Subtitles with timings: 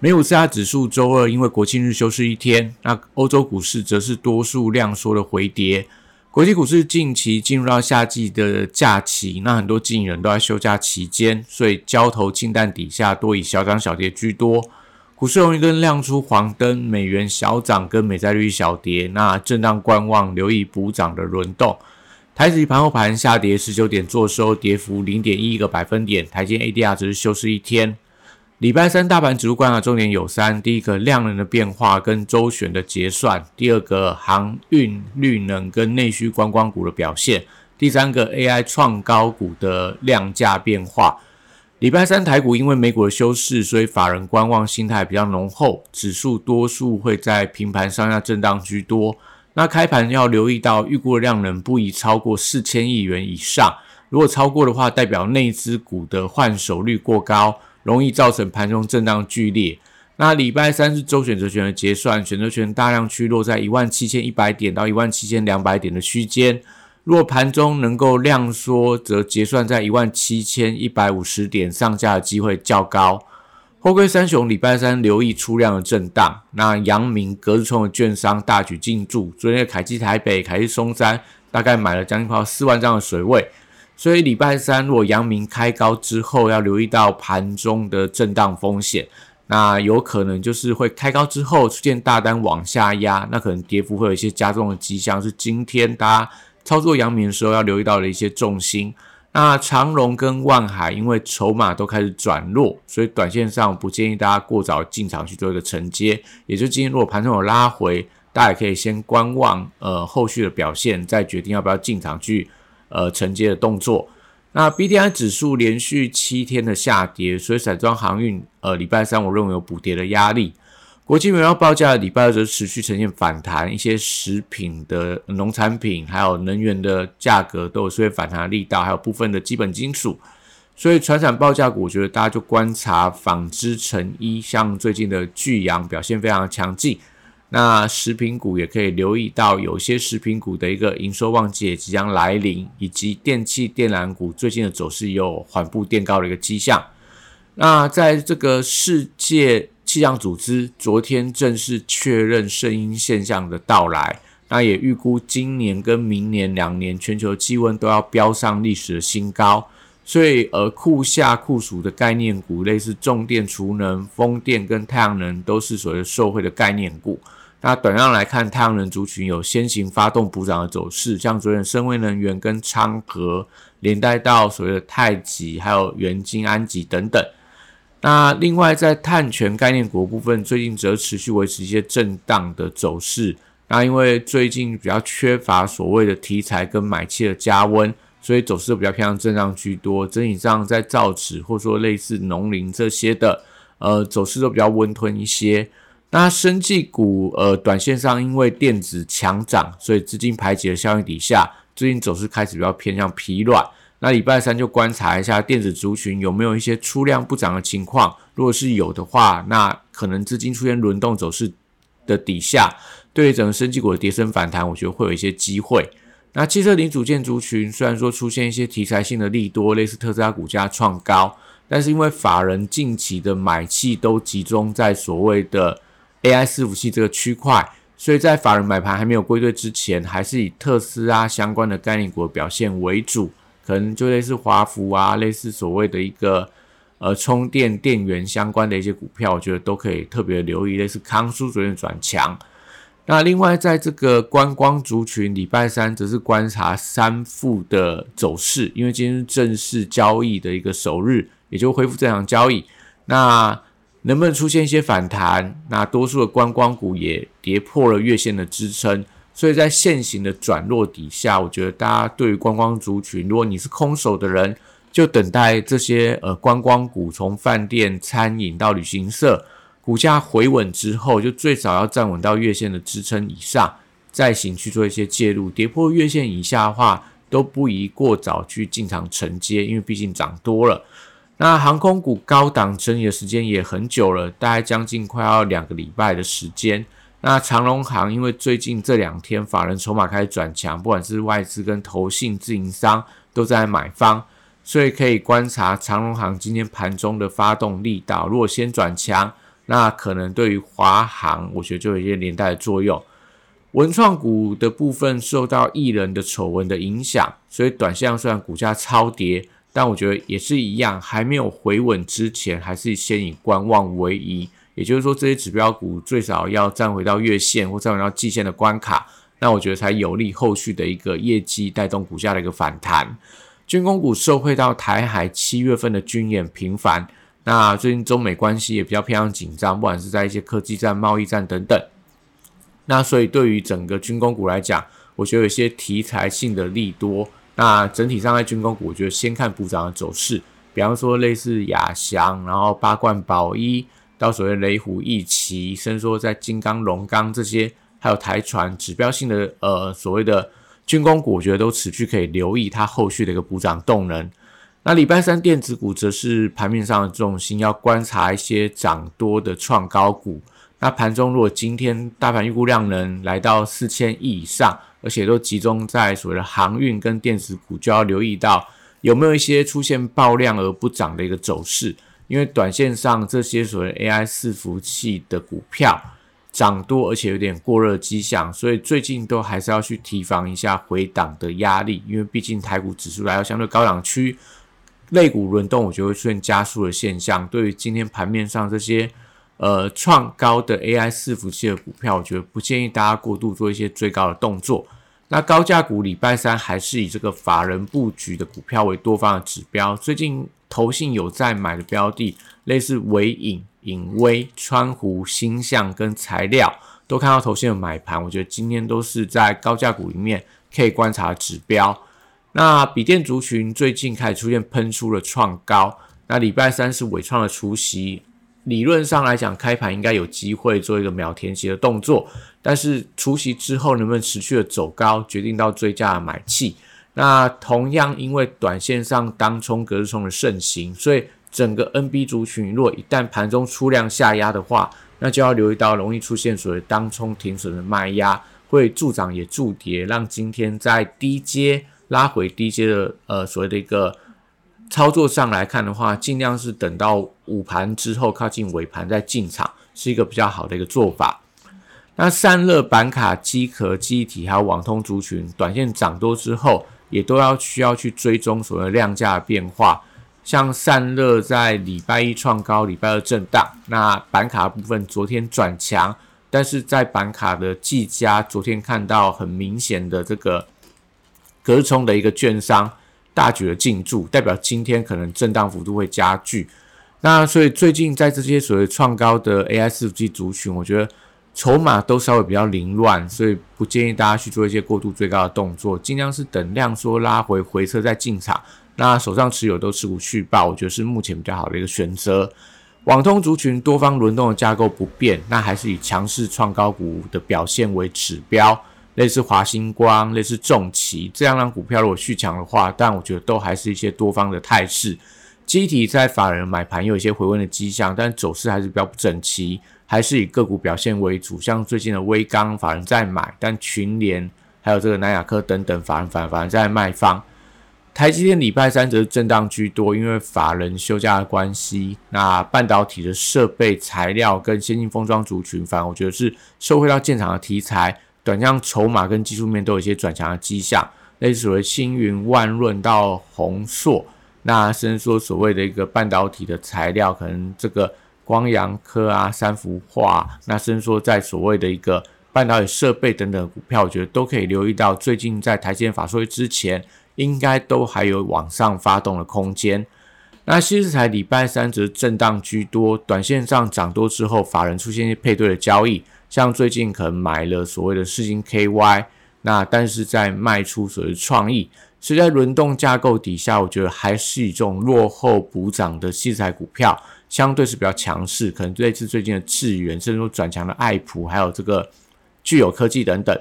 [0.00, 5.88] 美股四大指数周二因为国庆日休市一天，那欧洲股市则是多数量缩的回跌。
[6.30, 14.64] 国际股市近期进入到夏季的假期，那很多经营人都在休假期间，所以交投清淡底下多以小涨小跌居多。
[15.16, 21.76] 股市容易跟亮出黄灯，美元小涨跟美债率小跌，那震荡观望，留意补涨的轮动。
[22.36, 26.24] 台指盘后盘下跌十九点，做收跌幅零点一一个百分点。
[26.24, 27.96] 台积 ADR 只是休市一天。
[28.58, 37.40] 礼拜三大盘指数观察重点有三：第一个量能的变化跟周选的结算；第二个航运、绿能跟内需观光股的表现；
[37.78, 41.20] 第三个 AI 创高股的量价变化。
[41.78, 49.16] 礼拜三台股因为美股的休市，所以法人观望心态比较浓厚，指数多数会在平盘上下震荡居多。
[49.54, 53.72] 那开盘要留意到预估的量能不宜超过四千亿元以上，
[54.08, 57.60] 如果超过的话，代表内资股的换手率过高。
[57.88, 59.78] 容易造成盘中震荡剧烈。
[60.16, 66.60] 那礼拜三是周选择权的结算，选择权大量区落在一万七千一百点到一万七千两百点的区间。
[67.04, 73.24] 若盘中能够量缩，则结算在一万七千一百五十点上下的机会较高。
[73.80, 76.42] 后龟三雄礼拜三留意出量的震荡。
[76.50, 81.18] 那阳明隔日冲的券商大举进驻，昨天的凯基台北、凯基松山
[81.50, 83.48] 大概买了将近快四万张的水位。
[83.98, 89.08] 所以礼拜三如果阳明开高之后，要留意到盘中的震荡风险。
[89.48, 95.20] 那有可能就是会开高之后出现大单往下压，那可能跌幅会有一些加重的迹象。
[95.20, 96.30] 是今天大家
[96.62, 98.94] 操作阳明的时候要留意到的一些重心。
[99.32, 106.22] 那长荣跟万海因为筹码都开始转弱，所以短线上不建议大家过早进场去做一个承接。
[106.46, 112.48] 也就今天如果盘中有拉回，大家也可以先观望，呃，后续的表现再决定要不要进场去。
[112.88, 114.08] 呃，承接的动作。
[114.52, 120.54] 那 B D I 指数连续七天的下跌，所以散装航运呃，礼拜三我认为有补跌的压力。
[121.04, 130.18] 国际原料报价礼拜二则持续呈现反弹，一些食品的农产品还有能源的价格都有出现反弹力道，还有部分的基本金属。
[130.76, 136.98] 所以船产报价股，我觉得大家就观察纺织成衣，像最近的巨阳表现非常强劲。
[137.50, 146.84] 那食品股也可以留意到，有些食品股的一个营收旺季也即将来临，以及电器电缆股最近的走势有缓步垫高的一个迹象。
[147.54, 154.20] 那在这个世界气象组织昨天正式确认声音现象的到来，
[154.50, 159.66] 那也预估今年跟明年两年全球气温都要飙上历史的新高，
[160.04, 167.18] 所以而库下库属的概念股，类似重电储能、风电跟太阳能，都是所谓受惠的概念股。
[167.60, 173.46] 那短量来看，太阳能族群有先行发动补涨的走势，像昨天深威能源跟昌河，
[173.80, 177.20] 连带到所谓的太极，还有元金、安吉等等。
[178.00, 183.36] 那另外在碳权概念股部分，最近则持续维持一些震荡的走势。
[183.66, 187.92] 那因为最近比较缺乏所谓的题材跟买气的加温，
[188.22, 190.06] 所以走势比较偏向震荡居多。
[190.06, 193.44] 整体上在造纸或者说类似农林这些的，
[193.78, 195.68] 呃，走势都比较温吞一些。
[196.10, 201.46] 那生技股，呃，短线上因为电子强涨，所以资金排挤的效应底下，
[201.76, 203.62] 最近走势开始比较偏向疲软。
[203.98, 211.52] 那礼拜三就观察一下电子族群有没有一些出量不涨的情况，如果是有的话，那可能资金出现轮动走势
[212.06, 212.74] 的底下，
[213.12, 215.90] 对于整个生技股的跌升反弹，我觉得会有一些机会。
[216.32, 221.36] 那汽车零组件族群虽然说出现一些题材性的利多，类似特斯拉股价创高，
[221.68, 225.82] 但是因为法人近期的买气都集中在所谓的。
[226.22, 233.30] AI 伺服器这个区块，所以在法人买盘还没有归队之前，还是以特斯拉相关的概念股表现为主，
[233.64, 236.48] 可能就类似华孚啊，类似所谓的一个
[236.98, 242.38] 呃充电电源相关的一些股票，我觉得都可以特别留意，类似康舒昨天转强。
[243.06, 252.66] 那另外在这个观光族群，礼拜三则是观察三副的走势，因为今天是正式交易的一个首日，也就恢复正常交易。
[253.06, 253.58] 那
[254.02, 255.60] 能不能出现一些反弹？
[255.68, 259.04] 那多数的观光股也跌破了月线的支撑，
[259.34, 264.56] 所以在现行的转弱底下，我觉得大家对于观光族群，如果你是空手的人，
[264.90, 269.44] 就等待这些呃观光股从饭店、餐饮到旅行社，
[269.80, 273.76] 股价回稳之后，就最少要站稳到月线的支撑以上，
[274.10, 275.50] 再行去做一些介入。
[275.50, 280.84] 跌破月线以下的话，都不宜过早去进场承接，因为毕竟涨多了。
[281.38, 286.84] 那航空股高档整理的时间也很久了，大概将近快要两个礼拜的时间。
[287.20, 294.24] 那长隆行因为最近这两天法人筹码开始转强，不管是外资跟投信自营商都在买方，
[294.62, 298.28] 所以可以观察长隆行今天盘中的发动力道。
[298.28, 299.32] 如果先转强，
[299.66, 303.00] 那可能对于华航，我觉得就有一些连带的作用。
[303.72, 314.48] 文创股的部分受到艺人的丑闻的影响，所以短线虽然股价超跌，但我觉得也是一样，还没有回稳之前，还是先以观望为宜。
[314.74, 319.06] 也就是说，这些指标股最少要站回到月线或站回到季线的关卡，
[319.40, 323.16] 那我觉得才有利后续的一个业绩带动股价的一个反弹。
[323.66, 327.06] 军工股受惠到台海七月份的军演频繁，
[327.44, 331.80] 那最近中美关系也比较偏向紧张，不管是在一些科技战、贸易战等等。
[332.86, 334.84] 那所以对于整个军工股来讲，
[335.16, 337.28] 我觉得有些题材性的利多。
[337.58, 340.40] 那整体上在军工股，我觉得先看补涨的走势，
[340.72, 343.86] 比方说类似亚翔，然后八冠宝一。
[344.20, 350.50] 到所谓雷虎、一奇，甚至说在金刚、龙钢这些，还有台船指标性的呃所谓的
[350.84, 354.28] 军工股，我觉得都持续可以留意它后续的一个补涨动能。
[354.82, 360.42] 那礼拜三电子股则是盘面上的重心，要观察一些涨多的创高股。
[360.80, 368.68] 那盘中如果今天大盘预估量能来到四千亿以上，而且都集中在所谓的航运跟电子股，就要留意到
[369.00, 371.94] 有没有一些出现爆量而不涨的一个走势。
[372.26, 375.98] 因为短线上这些所谓 AI 伺服器的股票
[376.52, 382.02] 涨多，而且有点过热迹象，所以最近都还是要去提防一下回档的压力。
[382.06, 384.36] 因为毕竟台股指数来到相对高档区，
[385.08, 387.48] 类股轮动，我觉得会出现加速的现象。
[387.48, 389.10] 对于今天盘面上这些
[389.58, 394.86] 呃创高的 AI 伺服器的股票，我觉得不建议大家过度做一些追高的动作。
[395.28, 399.94] 那高价股礼拜三还是以这个法人布局的股票为多方的指标。
[399.94, 402.34] 最近投信有在买的标的，
[402.64, 406.74] 类似伟影、影威、川湖、星象跟材料，
[407.06, 408.24] 都看到投信的买盘。
[408.24, 410.42] 我觉得今天都是在高价股里面
[410.74, 412.00] 可以观察指标。
[412.52, 415.98] 那笔电族群最近开始出现喷出了创高。
[416.28, 418.22] 那礼拜三是伟创的除夕。
[418.68, 422.28] 理论上来讲，开盘应该有机会做一个秒填息的动作，
[422.60, 426.76] 但是除夕之后能不能持续的走高，决定到追加的买气。
[427.14, 438.38] 那同样因为短线上当冲、隔日冲的盛行，所以整个 NB 族群若一旦盘中出量下压的话，那就要留意到容易出现所谓当冲停损的卖压，
[438.68, 444.14] 会助涨也助跌，让今天在低阶拉回低阶的呃所谓的一个。
[444.90, 451.40] 操作上来看的话，尽量是等到午盘之后靠近尾盘再进场，是一个比较好的一个做法。
[452.16, 460.02] 那散热板卡、机壳、机体还有网通族群，短线涨多之后，也都要需要去追踪所谓量价的变化。
[460.42, 463.64] 像散热在礼拜一创高，礼拜二震荡。
[463.86, 466.16] 那板卡部分昨天转强，
[466.48, 470.66] 但是在板卡的技嘉昨天看到很明显的这个
[471.62, 472.90] 隔冲的一个券商。
[473.38, 476.66] 大举的进驻，代表今天可能震荡幅度会加剧。
[477.20, 481.08] 那所以最近在这些所谓创高的 AI 四 G 族群，我觉得
[481.54, 488.60] 筹码都稍微比较凌乱，所以不建议大家去做一些过度追高的动作，尽量是等量缩拉回回撤再进场。
[488.96, 492.52] 那手上持有都持股续报，我觉得是目前比较好的一个选择。
[493.04, 498.82] 网通族群多方轮动的架构不变，那还是以强势创高股的表现为指标。
[499.18, 505.18] 类似华星光、类似重旗这样让股票如果续强的话，但我觉得都还是一些多方的态势。
[505.66, 511.60] 机体在法人买盘有一些回温的迹象，但走势还是比较不整齐，还是以个股表现为主。
[511.60, 514.48] 像最近的微钢法人在买，但群联
[514.80, 517.42] 还有这个南亚科等等法人反反而在卖方。
[518.14, 522.16] 台积电礼拜三则是震荡居多，因为法人休假的关系。
[522.30, 528.16] 那半导体的设备材料跟先进封装族群，反而我觉得是受惠到建厂的题材。
[528.48, 531.06] 短向筹码跟技术面都有一些转强的迹象，
[531.40, 534.24] 类似所谓星云、万润到宏硕，
[534.62, 538.10] 那甚至说所谓的一个半导体的材料，可能这个
[538.46, 550.06] 光阳科啊、三幅画，那甚至说在所谓的一个半导体设备等等股票，我觉得都可以留意到，最近在台积电法说会之前，应该都还有往上发动的空间。
[550.64, 556.24] 那新市台礼拜三则震荡居多，短线上涨多之后，法人出现一些配对的交易。
[556.48, 559.24] 像最近可能买了所谓的世金 KY，
[559.62, 561.90] 那但是在卖出所谓的创意，
[562.20, 572.08] 所以在轮动架构底下，我觉得还是以这种落后补涨的器材股票，相对是比较强势，可能类似最近的智源，甚至说转强的爱普，还有这个
[572.62, 573.58] 具有科技等等。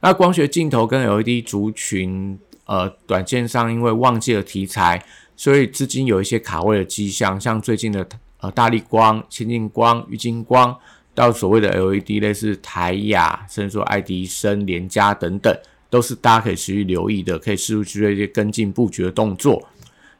[0.00, 5.04] 那光学镜头跟 LED 族群，呃，短线上因为忘记了题材，
[5.36, 8.06] 所以资金有一些卡位的迹象，像最近的
[8.40, 10.74] 呃大力光、先进光、玉金光，
[11.20, 15.54] 到所谓的 LED 类似台雅，甚至说爱迪生、联佳等等，
[15.90, 19.68] 都是大家可以持续留意的，可以试图去做一些跟进布局的动作。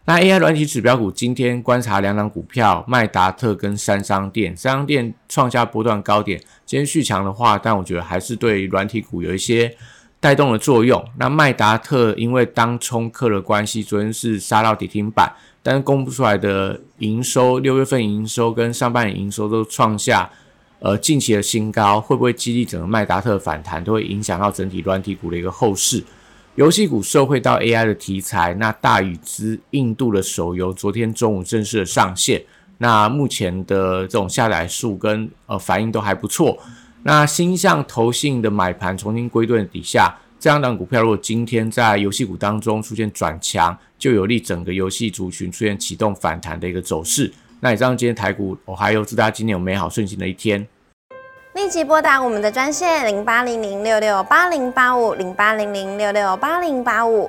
[0.05, 9.75] 那 AI 软体指标股今天观察两档股票，麦达特跟三商店，三商店创下波段高点，今天续强的话，但我觉得还是对软体股有一些
[10.19, 11.03] 带动的作用。
[11.19, 20.29] 那麦达特因为当冲客的关系，昨天是杀到跌停板，但是公布出来的营收，六月份营收跟上半年营收都创下
[20.81, 26.03] 呃近期的新高，会不会激励整个麦达特反弹，都会影响到整体软体股的一个后市。
[26.57, 32.43] 游戏股受惠到 AI 的题材，那大宇资印度的手游昨天中午正式的上线，
[32.79, 36.59] 那目前的这种下载数跟呃反应都还不错。
[37.05, 47.33] 那新向投信的买盘重新归队底下，这样的股票如果今天在游戏股当中出现转强，就有利整个游戏族群出现启动反弹的一个走势。
[47.61, 50.67] 那也希望今天台股，我还有祝大家今天有美好顺心的一天。
[51.55, 57.29] 立即拨打我们的专线零八零零六六八零八五零八零零六六八零八五